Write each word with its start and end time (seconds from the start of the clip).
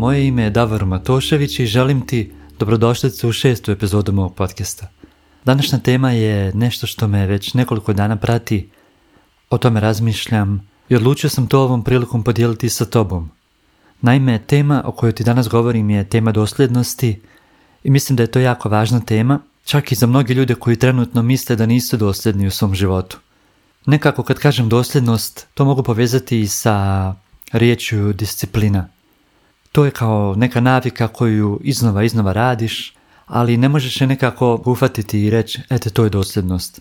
Moje 0.00 0.26
ime 0.26 0.42
je 0.42 0.50
Davor 0.50 0.84
Matošević 0.84 1.58
i 1.60 1.66
želim 1.66 2.06
ti 2.06 2.32
dobrodošlicu 2.58 3.28
u 3.28 3.32
šestu 3.32 3.72
epizodu 3.72 4.12
mog 4.12 4.34
podcasta. 4.34 4.86
Današnja 5.44 5.78
tema 5.78 6.10
je 6.10 6.52
nešto 6.54 6.86
što 6.86 7.08
me 7.08 7.26
već 7.26 7.54
nekoliko 7.54 7.92
dana 7.92 8.16
prati, 8.16 8.68
o 9.50 9.58
tome 9.58 9.80
razmišljam 9.80 10.68
i 10.88 10.96
odlučio 10.96 11.30
sam 11.30 11.46
to 11.46 11.62
ovom 11.62 11.84
prilikom 11.84 12.22
podijeliti 12.22 12.68
sa 12.68 12.84
tobom. 12.84 13.30
Naime, 14.00 14.38
tema 14.38 14.82
o 14.86 14.92
kojoj 14.92 15.12
ti 15.12 15.24
danas 15.24 15.48
govorim 15.48 15.90
je 15.90 16.08
tema 16.08 16.32
dosljednosti 16.32 17.20
i 17.84 17.90
mislim 17.90 18.16
da 18.16 18.22
je 18.22 18.30
to 18.30 18.40
jako 18.40 18.68
važna 18.68 19.00
tema, 19.00 19.40
čak 19.64 19.92
i 19.92 19.94
za 19.94 20.06
mnogi 20.06 20.34
ljude 20.34 20.54
koji 20.54 20.76
trenutno 20.76 21.22
misle 21.22 21.56
da 21.56 21.66
nisu 21.66 21.96
dosljedni 21.96 22.46
u 22.46 22.50
svom 22.50 22.74
životu. 22.74 23.18
Nekako 23.86 24.22
kad 24.22 24.38
kažem 24.38 24.68
dosljednost, 24.68 25.46
to 25.54 25.64
mogu 25.64 25.82
povezati 25.82 26.40
i 26.40 26.48
sa 26.48 27.14
riječju 27.52 28.12
disciplina. 28.12 28.88
To 29.72 29.84
je 29.84 29.90
kao 29.90 30.34
neka 30.36 30.60
navika 30.60 31.08
koju 31.08 31.60
iznova 31.62 32.02
iznova 32.02 32.32
radiš, 32.32 32.94
ali 33.26 33.56
ne 33.56 33.68
možeš 33.68 34.00
je 34.00 34.06
nekako 34.06 34.62
uhvatiti 34.64 35.20
i 35.20 35.30
reći, 35.30 35.60
eto 35.70 35.90
to 35.90 36.04
je 36.04 36.10
dosljednost. 36.10 36.80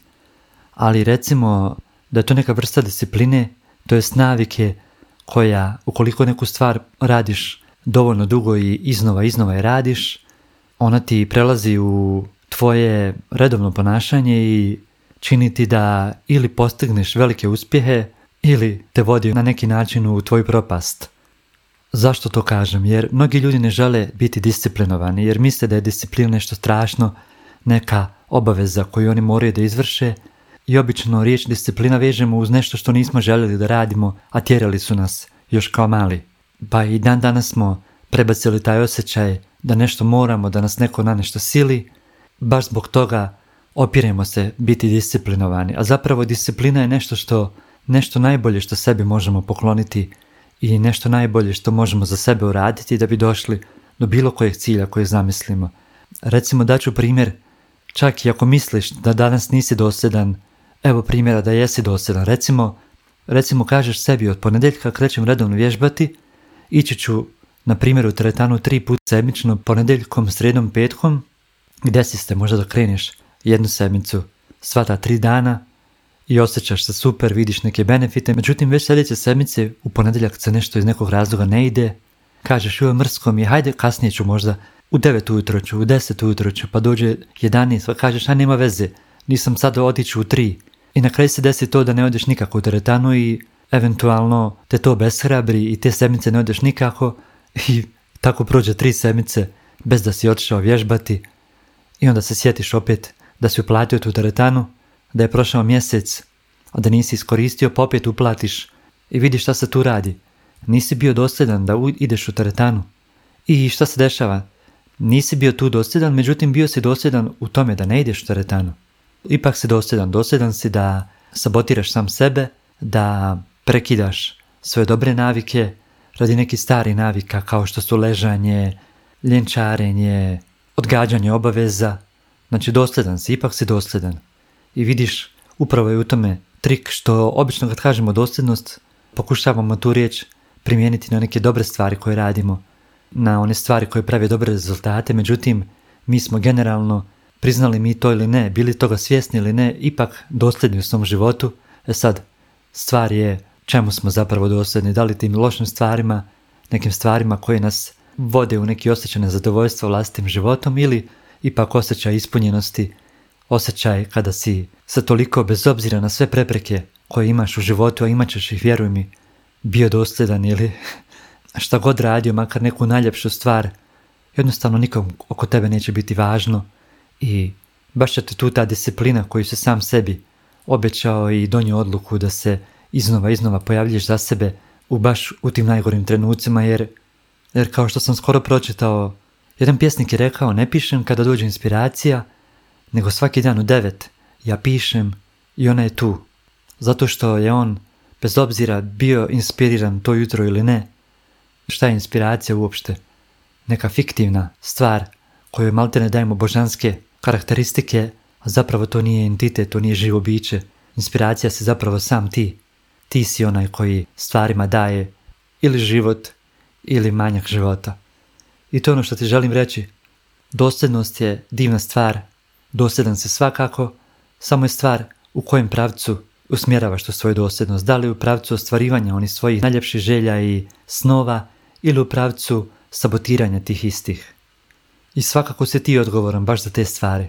Ali 0.73 1.03
recimo 1.03 1.75
da 2.11 2.19
je 2.19 2.25
to 2.25 2.33
neka 2.33 2.53
vrsta 2.53 2.81
discipline, 2.81 3.49
to 3.87 3.95
je 3.95 4.01
navike 4.15 4.75
koja 5.25 5.77
ukoliko 5.85 6.25
neku 6.25 6.45
stvar 6.45 6.79
radiš 6.99 7.63
dovoljno 7.85 8.25
dugo 8.25 8.57
i 8.57 8.75
iznova 8.75 9.23
iznova 9.23 9.53
je 9.53 9.61
radiš, 9.61 10.17
ona 10.79 10.99
ti 10.99 11.29
prelazi 11.29 11.77
u 11.77 12.25
tvoje 12.49 13.15
redovno 13.31 13.71
ponašanje 13.71 14.37
i 14.37 14.79
čini 15.19 15.53
ti 15.53 15.65
da 15.65 16.13
ili 16.27 16.49
postigneš 16.49 17.15
velike 17.15 17.47
uspjehe 17.47 18.05
ili 18.41 18.85
te 18.93 19.03
vodi 19.03 19.33
na 19.33 19.41
neki 19.41 19.67
način 19.67 20.07
u 20.07 20.21
tvoj 20.21 20.45
propast. 20.45 21.09
Zašto 21.91 22.29
to 22.29 22.41
kažem? 22.41 22.85
Jer 22.85 23.09
mnogi 23.11 23.39
ljudi 23.39 23.59
ne 23.59 23.69
žele 23.69 24.09
biti 24.13 24.39
disciplinovani 24.39 25.25
jer 25.25 25.39
misle 25.39 25.67
da 25.67 25.75
je 25.75 25.81
disciplina 25.81 26.31
nešto 26.31 26.55
strašno, 26.55 27.15
neka 27.65 28.07
obaveza 28.29 28.83
koju 28.83 29.11
oni 29.11 29.21
moraju 29.21 29.51
da 29.53 29.61
izvrše 29.61 30.13
i 30.67 30.77
obično 30.77 31.23
riječ 31.23 31.45
disciplina 31.47 31.97
vežemo 31.97 32.37
uz 32.37 32.49
nešto 32.49 32.77
što 32.77 32.91
nismo 32.91 33.21
željeli 33.21 33.57
da 33.57 33.67
radimo, 33.67 34.17
a 34.29 34.39
tjerali 34.39 34.79
su 34.79 34.95
nas 34.95 35.27
još 35.51 35.67
kao 35.67 35.87
mali. 35.87 36.21
Pa 36.69 36.83
i 36.83 36.99
dan 36.99 37.19
danas 37.19 37.49
smo 37.49 37.83
prebacili 38.09 38.63
taj 38.63 38.81
osjećaj 38.81 39.39
da 39.63 39.75
nešto 39.75 40.03
moramo, 40.03 40.49
da 40.49 40.61
nas 40.61 40.79
neko 40.79 41.03
na 41.03 41.15
nešto 41.15 41.39
sili, 41.39 41.91
baš 42.39 42.65
zbog 42.65 42.87
toga 42.87 43.37
opiremo 43.75 44.25
se 44.25 44.51
biti 44.57 44.89
disciplinovani, 44.89 45.73
a 45.77 45.83
zapravo 45.83 46.25
disciplina 46.25 46.81
je 46.81 46.87
nešto 46.87 47.15
što, 47.15 47.53
nešto 47.87 48.19
najbolje 48.19 48.61
što 48.61 48.75
sebi 48.75 49.03
možemo 49.03 49.41
pokloniti 49.41 50.11
i 50.61 50.79
nešto 50.79 51.09
najbolje 51.09 51.53
što 51.53 51.71
možemo 51.71 52.05
za 52.05 52.17
sebe 52.17 52.45
uraditi 52.45 52.97
da 52.97 53.07
bi 53.07 53.17
došli 53.17 53.61
do 53.99 54.07
bilo 54.07 54.31
kojeg 54.31 54.55
cilja 54.55 54.85
kojeg 54.85 55.07
zamislimo. 55.07 55.69
Recimo 56.21 56.63
daću 56.63 56.95
primjer, 56.95 57.31
čak 57.93 58.25
i 58.25 58.29
ako 58.29 58.45
misliš 58.45 58.89
da 58.89 59.13
danas 59.13 59.51
nisi 59.51 59.75
dosljedan, 59.75 60.35
evo 60.83 61.01
primjera 61.01 61.41
da 61.41 61.51
jesi 61.51 61.81
dosljedan, 61.81 62.25
recimo, 62.25 62.79
recimo 63.27 63.65
kažeš 63.65 64.03
sebi 64.03 64.29
od 64.29 64.39
ponedjeljka 64.39 64.91
krećem 64.91 65.23
redovno 65.23 65.55
vježbati, 65.55 66.15
ići 66.69 66.95
ću 66.95 67.25
na 67.65 67.75
primjer 67.75 68.05
u 68.05 68.11
teretanu 68.11 68.59
tri 68.59 68.79
puta 68.79 69.01
sedmično 69.09 69.55
ponedjeljkom, 69.55 70.31
sredom, 70.31 70.69
petkom, 70.69 71.23
gdje 71.83 72.03
si 72.03 72.17
ste 72.17 72.35
možda 72.35 72.57
da 72.57 72.65
kreneš 72.65 73.11
jednu 73.43 73.67
sedmicu, 73.67 74.23
sva 74.61 74.83
ta 74.83 74.97
tri 74.97 75.19
dana 75.19 75.65
i 76.29 76.39
osjećaš 76.39 76.85
se 76.85 76.93
super, 76.93 77.33
vidiš 77.33 77.63
neke 77.63 77.83
benefite, 77.83 78.33
međutim 78.33 78.69
već 78.69 78.85
sljedeće 78.85 79.15
sedmice 79.15 79.71
u 79.83 79.89
ponedjeljak 79.89 80.41
se 80.41 80.51
nešto 80.51 80.79
iz 80.79 80.85
nekog 80.85 81.09
razloga 81.09 81.45
ne 81.45 81.65
ide, 81.65 81.95
kažeš 82.43 82.81
joj 82.81 82.93
mrsko 82.93 83.31
mi, 83.31 83.45
hajde 83.45 83.71
kasnije 83.71 84.11
ću 84.11 84.25
možda, 84.25 84.55
u 84.91 84.97
9 84.97 85.31
ujutro 85.31 85.59
ću, 85.59 85.79
u 85.79 85.85
10 85.85 86.25
ujutro 86.25 86.51
ću, 86.51 86.67
pa 86.71 86.79
dođe 86.79 87.15
11, 87.41 87.85
pa 87.85 87.93
kažeš 87.93 88.29
a 88.29 88.33
nema 88.33 88.55
veze, 88.55 88.89
nisam 89.27 89.57
sad 89.57 89.77
otići 89.77 90.19
u 90.19 90.23
3. 90.23 90.55
I 90.93 91.01
na 91.01 91.09
kraju 91.09 91.29
se 91.29 91.41
desi 91.41 91.67
to 91.67 91.83
da 91.83 91.93
ne 91.93 92.05
odeš 92.05 92.27
nikako 92.27 92.57
u 92.57 92.61
teretanu 92.61 93.15
i 93.15 93.41
eventualno 93.71 94.55
te 94.67 94.77
to 94.77 94.95
beshrabri 94.95 95.71
i 95.71 95.75
te 95.75 95.91
sedmice 95.91 96.31
ne 96.31 96.39
odeš 96.39 96.61
nikako. 96.61 97.15
I 97.67 97.83
tako 98.21 98.43
prođe 98.43 98.73
tri 98.73 98.93
sedmice 98.93 99.47
bez 99.83 100.03
da 100.03 100.13
si 100.13 100.29
otišao 100.29 100.59
vježbati 100.59 101.23
i 101.99 102.09
onda 102.09 102.21
se 102.21 102.35
sjetiš 102.35 102.73
opet 102.73 103.13
da 103.39 103.49
si 103.49 103.61
uplatio 103.61 103.99
tu 103.99 104.11
teretanu, 104.11 104.65
da 105.13 105.23
je 105.23 105.31
prošao 105.31 105.63
mjesec, 105.63 106.23
a 106.71 106.79
da 106.79 106.89
nisi 106.89 107.15
iskoristio, 107.15 107.69
pa 107.69 107.83
opet 107.83 108.07
uplatiš 108.07 108.67
i 109.09 109.19
vidiš 109.19 109.41
šta 109.41 109.53
se 109.53 109.69
tu 109.69 109.83
radi. 109.83 110.17
Nisi 110.67 110.95
bio 110.95 111.13
dosljedan 111.13 111.65
da 111.65 111.73
ideš 111.97 112.27
u 112.27 112.31
teretanu. 112.31 112.83
I 113.47 113.69
šta 113.69 113.85
se 113.85 113.99
dešava? 113.99 114.41
Nisi 114.99 115.35
bio 115.35 115.51
tu 115.51 115.69
dosljedan, 115.69 116.13
međutim 116.13 116.53
bio 116.53 116.67
si 116.67 116.81
dosljedan 116.81 117.29
u 117.39 117.47
tome 117.47 117.75
da 117.75 117.85
ne 117.85 118.01
ideš 118.01 118.23
u 118.23 118.25
teretanu. 118.25 118.73
Ipak 119.23 119.57
si 119.57 119.67
dosljedan. 119.67 120.11
Dosljedan 120.11 120.53
si 120.53 120.69
da 120.69 121.09
sabotiraš 121.33 121.91
sam 121.91 122.09
sebe, 122.09 122.47
da 122.79 123.37
prekidaš 123.63 124.37
svoje 124.61 124.85
dobre 124.85 125.13
navike 125.13 125.73
radi 126.17 126.35
nekih 126.35 126.59
stari 126.59 126.93
navika 126.93 127.41
kao 127.41 127.65
što 127.65 127.81
su 127.81 127.97
ležanje, 127.97 128.79
ljenčarenje, 129.23 130.39
odgađanje 130.75 131.31
obaveza, 131.31 131.97
Znači 132.49 132.71
dosljedan 132.71 133.19
si, 133.19 133.33
ipak 133.33 133.53
si 133.53 133.65
dosljedan. 133.65 134.17
I 134.75 134.83
vidiš, 134.83 135.29
upravo 135.57 135.89
je 135.89 135.97
u 135.97 136.03
tome 136.03 136.37
trik 136.61 136.89
što 136.89 137.29
obično 137.29 137.67
kad 137.67 137.77
kažemo 137.77 138.13
dosljednost, 138.13 138.79
pokušavamo 139.13 139.75
tu 139.75 139.93
riječ 139.93 140.25
primijeniti 140.63 141.13
na 141.13 141.19
neke 141.19 141.39
dobre 141.39 141.63
stvari 141.63 141.95
koje 141.95 142.15
radimo, 142.15 142.63
na 143.11 143.41
one 143.41 143.53
stvari 143.53 143.85
koje 143.85 144.05
prave 144.05 144.27
dobre 144.27 144.51
rezultate, 144.51 145.13
međutim, 145.13 145.69
mi 146.05 146.19
smo 146.19 146.39
generalno, 146.39 147.05
priznali 147.39 147.79
mi 147.79 147.93
to 147.93 148.11
ili 148.11 148.27
ne, 148.27 148.49
bili 148.49 148.73
toga 148.73 148.97
svjesni 148.97 149.39
ili 149.39 149.53
ne, 149.53 149.75
ipak 149.79 150.23
dosljedni 150.29 150.79
u 150.79 150.83
svom 150.83 151.05
životu. 151.05 151.51
E 151.87 151.93
sad, 151.93 152.21
stvar 152.71 153.11
je 153.11 153.39
čemu 153.65 153.91
smo 153.91 154.09
zapravo 154.09 154.47
dosljedni, 154.47 154.93
da 154.93 155.03
li 155.03 155.17
tim 155.17 155.35
lošim 155.35 155.65
stvarima, 155.65 156.27
nekim 156.71 156.91
stvarima 156.91 157.37
koje 157.37 157.59
nas 157.59 157.93
vode 158.17 158.59
u 158.59 158.65
neki 158.65 158.89
osjećaj 158.89 159.21
nezadovoljstva 159.21 159.89
vlastitim 159.89 160.27
životom 160.27 160.77
ili 160.77 161.07
ipak 161.41 161.75
osjećaj 161.75 162.15
ispunjenosti, 162.15 162.93
osjećaj 163.49 164.05
kada 164.05 164.31
si 164.31 164.67
sa 164.85 165.01
toliko 165.01 165.43
bez 165.43 165.67
obzira 165.67 165.99
na 165.99 166.09
sve 166.09 166.27
prepreke 166.27 166.81
koje 167.07 167.27
imaš 167.27 167.57
u 167.57 167.61
životu, 167.61 168.03
a 168.03 168.07
imat 168.07 168.29
ćeš 168.29 168.51
ih, 168.51 168.63
vjeruj 168.63 168.89
mi, 168.89 169.11
bio 169.63 169.89
dosljedan 169.89 170.45
ili 170.45 170.71
šta 171.63 171.77
god 171.77 171.99
radio, 171.99 172.33
makar 172.33 172.61
neku 172.61 172.85
najljepšu 172.85 173.29
stvar, 173.29 173.69
jednostavno 174.35 174.77
nikom 174.77 175.11
oko 175.29 175.45
tebe 175.45 175.69
neće 175.69 175.91
biti 175.91 176.13
važno 176.13 176.65
i 177.19 177.51
baš 177.93 178.13
će 178.13 178.21
te 178.21 178.35
tu 178.35 178.49
ta 178.49 178.65
disciplina 178.65 179.23
koju 179.23 179.45
se 179.45 179.55
sam 179.55 179.81
sebi 179.81 180.23
obećao 180.65 181.31
i 181.31 181.47
donio 181.47 181.77
odluku 181.77 182.17
da 182.17 182.29
se 182.29 182.59
iznova 182.91 183.29
iznova 183.29 183.59
pojavljiš 183.59 184.05
za 184.05 184.17
sebe 184.17 184.57
u 184.89 184.97
baš 184.97 185.33
u 185.41 185.51
tim 185.51 185.65
najgorim 185.65 186.05
trenucima 186.05 186.63
jer, 186.63 186.87
jer 187.53 187.73
kao 187.73 187.89
što 187.89 187.99
sam 187.99 188.15
skoro 188.15 188.39
pročitao 188.39 189.15
jedan 189.59 189.77
pjesnik 189.77 190.13
je 190.13 190.17
rekao, 190.17 190.53
ne 190.53 190.69
pišem 190.69 191.03
kada 191.03 191.23
dođe 191.23 191.45
inspiracija, 191.45 192.25
nego 192.91 193.11
svaki 193.11 193.41
dan 193.41 193.59
u 193.59 193.63
devet 193.63 194.09
ja 194.43 194.57
pišem 194.57 195.13
i 195.57 195.69
ona 195.69 195.83
je 195.83 195.95
tu. 195.95 196.21
Zato 196.79 197.07
što 197.07 197.37
je 197.37 197.53
on, 197.53 197.79
bez 198.21 198.37
obzira 198.37 198.81
bio 198.81 199.27
inspiriran 199.31 199.99
to 199.99 200.13
jutro 200.13 200.45
ili 200.45 200.63
ne, 200.63 200.87
šta 201.67 201.87
je 201.87 201.93
inspiracija 201.93 202.55
uopšte? 202.55 202.95
Neka 203.67 203.89
fiktivna 203.89 204.49
stvar 204.61 205.05
kojoj 205.51 205.71
malte 205.71 205.99
ne 205.99 206.09
dajemo 206.09 206.35
božanske 206.35 206.95
karakteristike, 207.21 208.09
a 208.39 208.49
zapravo 208.49 208.85
to 208.85 209.01
nije 209.01 209.25
entitet, 209.25 209.69
to 209.69 209.79
nije 209.79 209.95
živo 209.95 210.19
biće. 210.19 210.61
Inspiracija 210.95 211.49
se 211.49 211.63
zapravo 211.63 211.99
sam 211.99 212.31
ti. 212.31 212.57
Ti 213.09 213.23
si 213.23 213.45
onaj 213.45 213.67
koji 213.67 214.05
stvarima 214.15 214.67
daje 214.67 215.13
ili 215.61 215.79
život 215.79 216.27
ili 216.83 217.11
manjak 217.11 217.47
života. 217.47 217.97
I 218.71 218.79
to 218.79 218.91
je 218.91 218.93
ono 218.93 219.03
što 219.03 219.15
ti 219.15 219.25
želim 219.25 219.51
reći. 219.51 219.87
Dosljednost 220.51 221.21
je 221.21 221.45
divna 221.51 221.79
stvar. 221.79 222.19
Dosljedan 222.71 223.15
se 223.15 223.29
svakako, 223.29 223.93
samo 224.39 224.65
je 224.65 224.69
stvar 224.69 225.03
u 225.33 225.41
kojem 225.41 225.69
pravcu 225.69 226.17
usmjeravaš 226.49 227.03
tu 227.03 227.11
svoju 227.11 227.33
dosljednost. 227.33 227.85
Da 227.85 227.97
li 227.97 228.09
u 228.09 228.15
pravcu 228.15 228.53
ostvarivanja 228.53 229.15
onih 229.15 229.31
svojih 229.31 229.61
najljepših 229.61 230.01
želja 230.01 230.41
i 230.41 230.67
snova 230.87 231.47
ili 231.81 231.99
u 231.99 232.09
pravcu 232.09 232.69
sabotiranja 232.91 233.59
tih 233.59 233.85
istih. 233.85 234.33
I 235.15 235.21
svakako 235.21 235.65
se 235.65 235.83
ti 235.83 235.97
odgovoran 235.97 236.45
baš 236.45 236.63
za 236.63 236.69
te 236.69 236.85
stvari. 236.85 237.27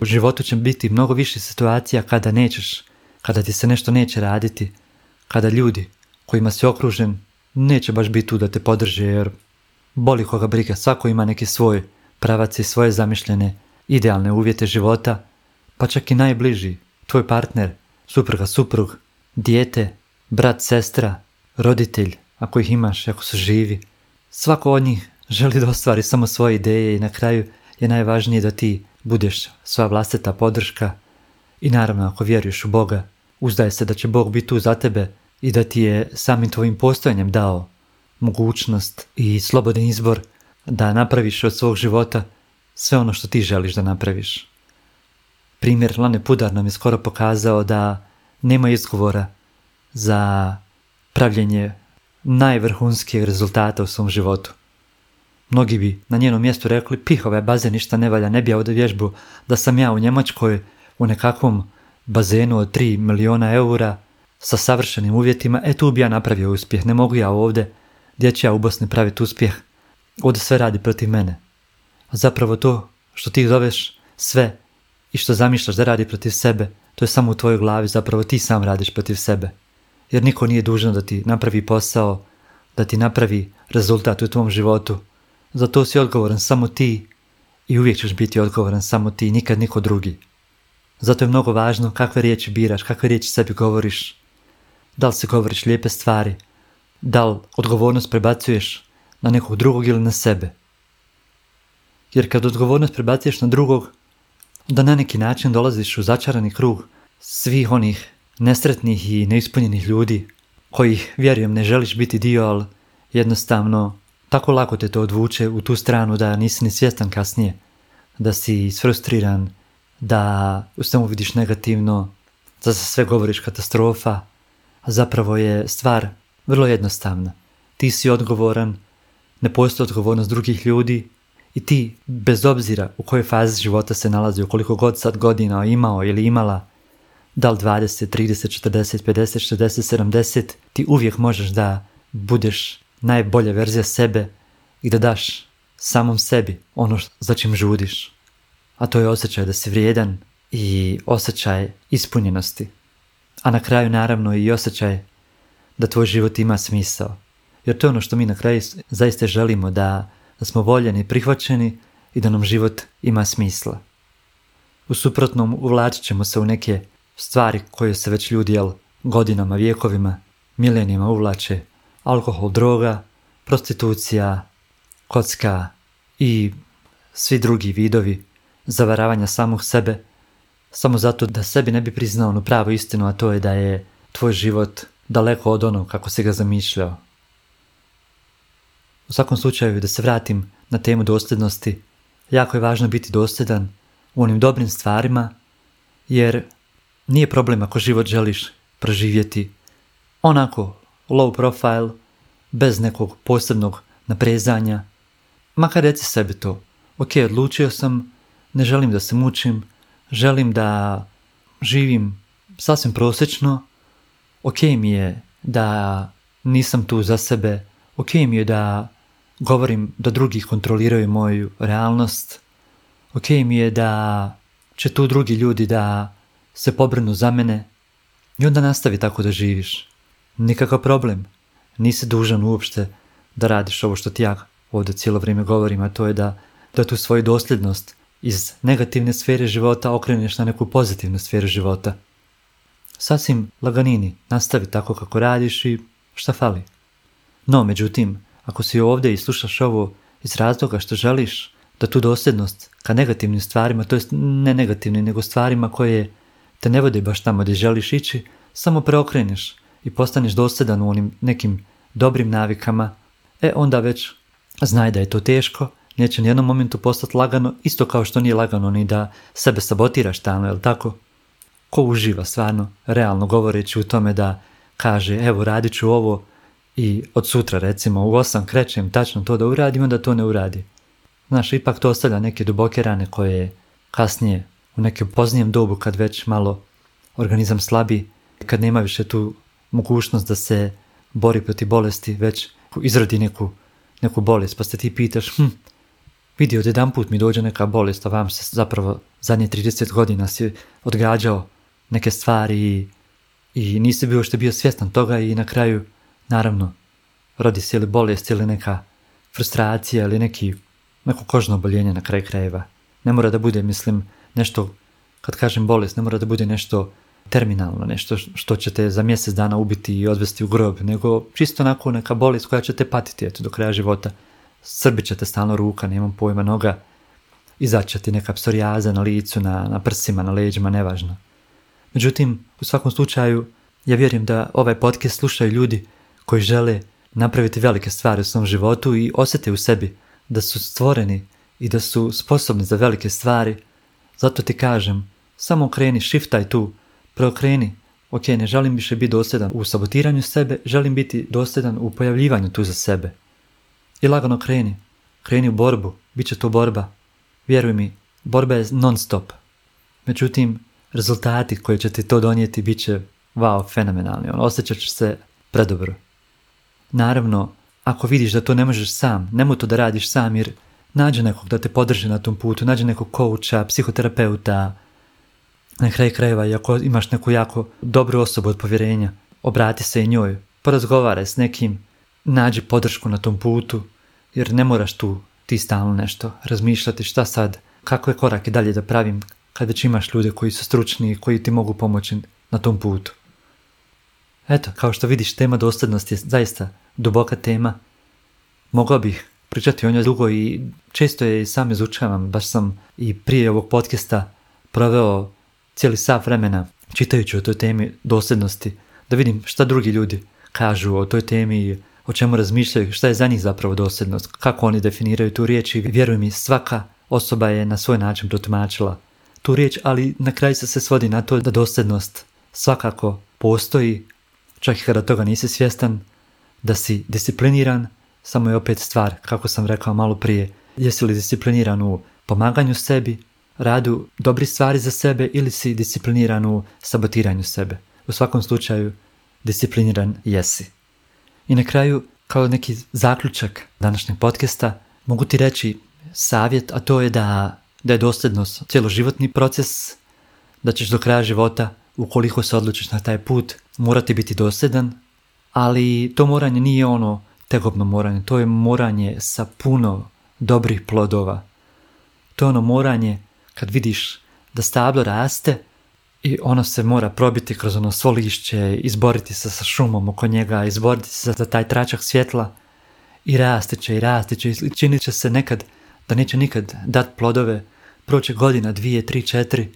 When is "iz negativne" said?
238.22-239.12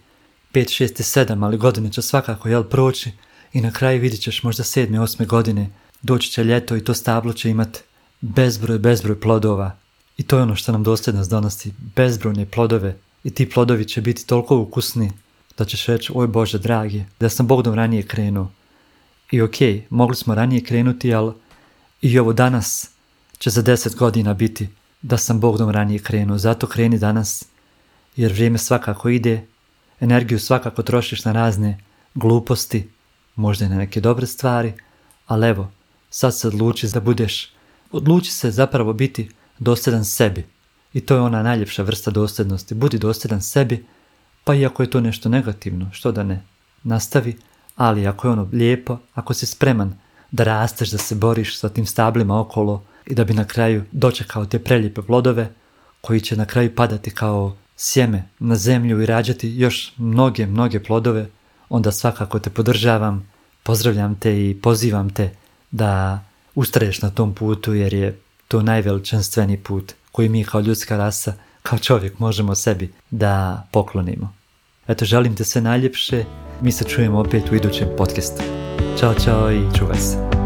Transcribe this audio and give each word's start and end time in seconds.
pet, 0.53 0.71
šest 0.71 1.01
i 1.01 1.03
sedam, 1.03 1.43
ali 1.43 1.57
godine 1.57 1.93
će 1.93 2.03
svakako 2.03 2.49
jel 2.49 2.65
proći 2.65 3.11
i 3.53 3.61
na 3.61 3.73
kraju 3.73 4.01
vidit 4.01 4.21
ćeš 4.21 4.43
možda 4.43 4.65
sedme, 4.65 5.01
osme 5.01 5.27
godine, 5.27 5.71
doći 6.03 6.31
će 6.31 6.45
ljeto 6.45 6.77
i 6.77 6.85
to 6.85 6.95
stablo 6.95 7.33
će 7.33 7.51
imat 7.51 7.79
bezbroj, 8.21 8.79
bezbroj 8.79 9.21
plodova 9.21 9.77
i 10.17 10.23
to 10.23 10.37
je 10.37 10.43
ono 10.43 10.57
što 10.57 10.73
nam 10.73 10.83
dosljednost 10.83 11.31
donosi, 11.31 11.73
bezbrojne 11.97 12.47
plodove 12.47 12.97
i 13.25 13.31
ti 13.31 13.51
plodovi 13.51 13.85
će 13.85 14.01
biti 14.01 14.27
toliko 14.27 14.57
ukusni 14.57 15.13
da 15.59 15.65
ćeš 15.65 15.87
reći, 15.87 16.13
oj 16.15 16.27
Bože 16.27 16.59
dragi, 16.59 17.05
da 17.21 17.29
sam 17.29 17.47
Bogdom 17.47 17.75
ranije 17.75 18.03
krenuo. 18.03 18.51
I 19.31 19.43
ok, 19.43 19.57
mogli 19.91 20.17
smo 20.17 20.35
ranije 20.35 20.65
krenuti, 20.65 21.15
ali 21.15 21.33
i 22.01 22.19
ovo 22.19 22.33
danas 22.33 22.91
će 23.39 23.51
za 23.51 23.63
deset 23.63 23.97
godina 23.97 24.35
biti 24.35 24.69
da 25.03 25.17
sam 25.17 25.41
Bogdom 25.41 25.71
ranije 25.71 25.99
krenuo. 25.99 26.39
Zato 26.39 26.67
kreni 26.67 26.99
danas, 26.99 27.45
jer 28.17 28.33
vrijeme 28.33 28.59
svakako 28.59 29.09
ide, 29.09 29.47
energiju 30.03 30.39
svakako 30.39 30.83
trošiš 30.83 31.25
na 31.25 31.33
razne 31.33 31.79
gluposti, 32.15 32.89
možda 33.37 33.65
i 33.65 33.69
na 33.69 33.77
neke 33.77 34.01
dobre 34.01 34.27
stvari, 34.27 34.73
ali 35.27 35.49
evo, 35.49 35.71
sad 36.11 36.39
se 36.39 36.49
odluči 36.49 36.89
da 36.95 37.01
budeš, 37.01 37.53
odluči 37.93 38.31
se 38.31 38.51
zapravo 38.51 38.93
biti 38.93 39.29
dosljedan 39.59 40.05
sebi. 40.05 40.47
I 40.93 41.01
to 41.01 41.15
je 41.15 41.21
ona 41.21 41.43
najljepša 41.43 41.83
vrsta 41.83 42.11
dosljednosti. 42.11 42.75
Budi 42.75 42.99
dosljedan 42.99 43.41
sebi, 43.41 43.87
pa 44.45 44.55
i 44.55 44.67
ako 44.67 44.83
je 44.83 44.91
to 44.91 45.01
nešto 45.01 45.29
negativno, 45.29 45.91
što 45.93 46.13
da 46.13 46.23
ne, 46.23 46.43
nastavi, 46.83 47.37
ali 47.77 48.07
ako 48.07 48.29
je 48.29 48.33
ono 48.33 48.49
lijepo, 48.53 48.99
ako 49.15 49.35
si 49.35 49.47
spreman 49.47 49.99
da 50.31 50.45
rasteš, 50.45 50.91
da 50.91 50.99
se 50.99 51.15
boriš 51.15 51.59
sa 51.59 51.69
tim 51.69 51.87
stablima 51.87 52.41
okolo 52.41 52.85
i 53.07 53.15
da 53.15 53.25
bi 53.25 53.35
na 53.35 53.45
kraju 53.45 53.85
dočekao 53.93 54.47
te 54.47 54.59
prelijepe 54.59 55.03
plodove 55.03 55.53
koji 56.01 56.21
će 56.21 56.37
na 56.37 56.47
kraju 56.47 56.75
padati 56.75 57.11
kao 57.11 57.57
sjeme 57.83 58.29
na 58.39 58.57
zemlju 58.57 59.03
i 59.03 59.07
rađati 59.07 59.49
još 59.49 59.93
mnoge, 59.97 60.47
mnoge 60.47 60.83
plodove, 60.83 61.27
onda 61.69 61.93
svakako 61.93 62.39
te 62.39 62.51
podržavam, 62.51 63.31
pozdravljam 63.63 64.15
te 64.15 64.51
i 64.51 64.61
pozivam 64.63 65.11
te 65.11 65.31
da 65.71 66.21
ustraješ 66.55 67.03
na 67.03 67.11
tom 67.11 67.35
putu 67.35 67.75
jer 67.75 67.95
je 67.95 68.19
to 68.49 68.63
najveličanstveniji 68.63 69.59
put 69.59 69.93
koji 70.13 70.29
mi 70.29 70.45
kao 70.45 70.61
ljudska 70.61 70.97
rasa, 70.97 71.35
kao 71.63 71.79
čovjek 71.79 72.19
možemo 72.19 72.55
sebi 72.55 72.93
da 73.11 73.67
poklonimo. 73.73 74.35
Eto, 74.89 75.05
želim 75.05 75.37
te 75.37 75.45
sve 75.45 75.61
najljepše, 75.61 76.25
mi 76.61 76.73
se 76.73 76.85
čujemo 76.85 77.19
opet 77.19 77.53
u 77.53 77.55
idućem 77.55 77.89
podcastu. 77.99 78.43
Ćao, 78.99 79.15
čao 79.15 79.53
i 79.53 79.79
čuvaj 79.79 79.99
se. 79.99 80.42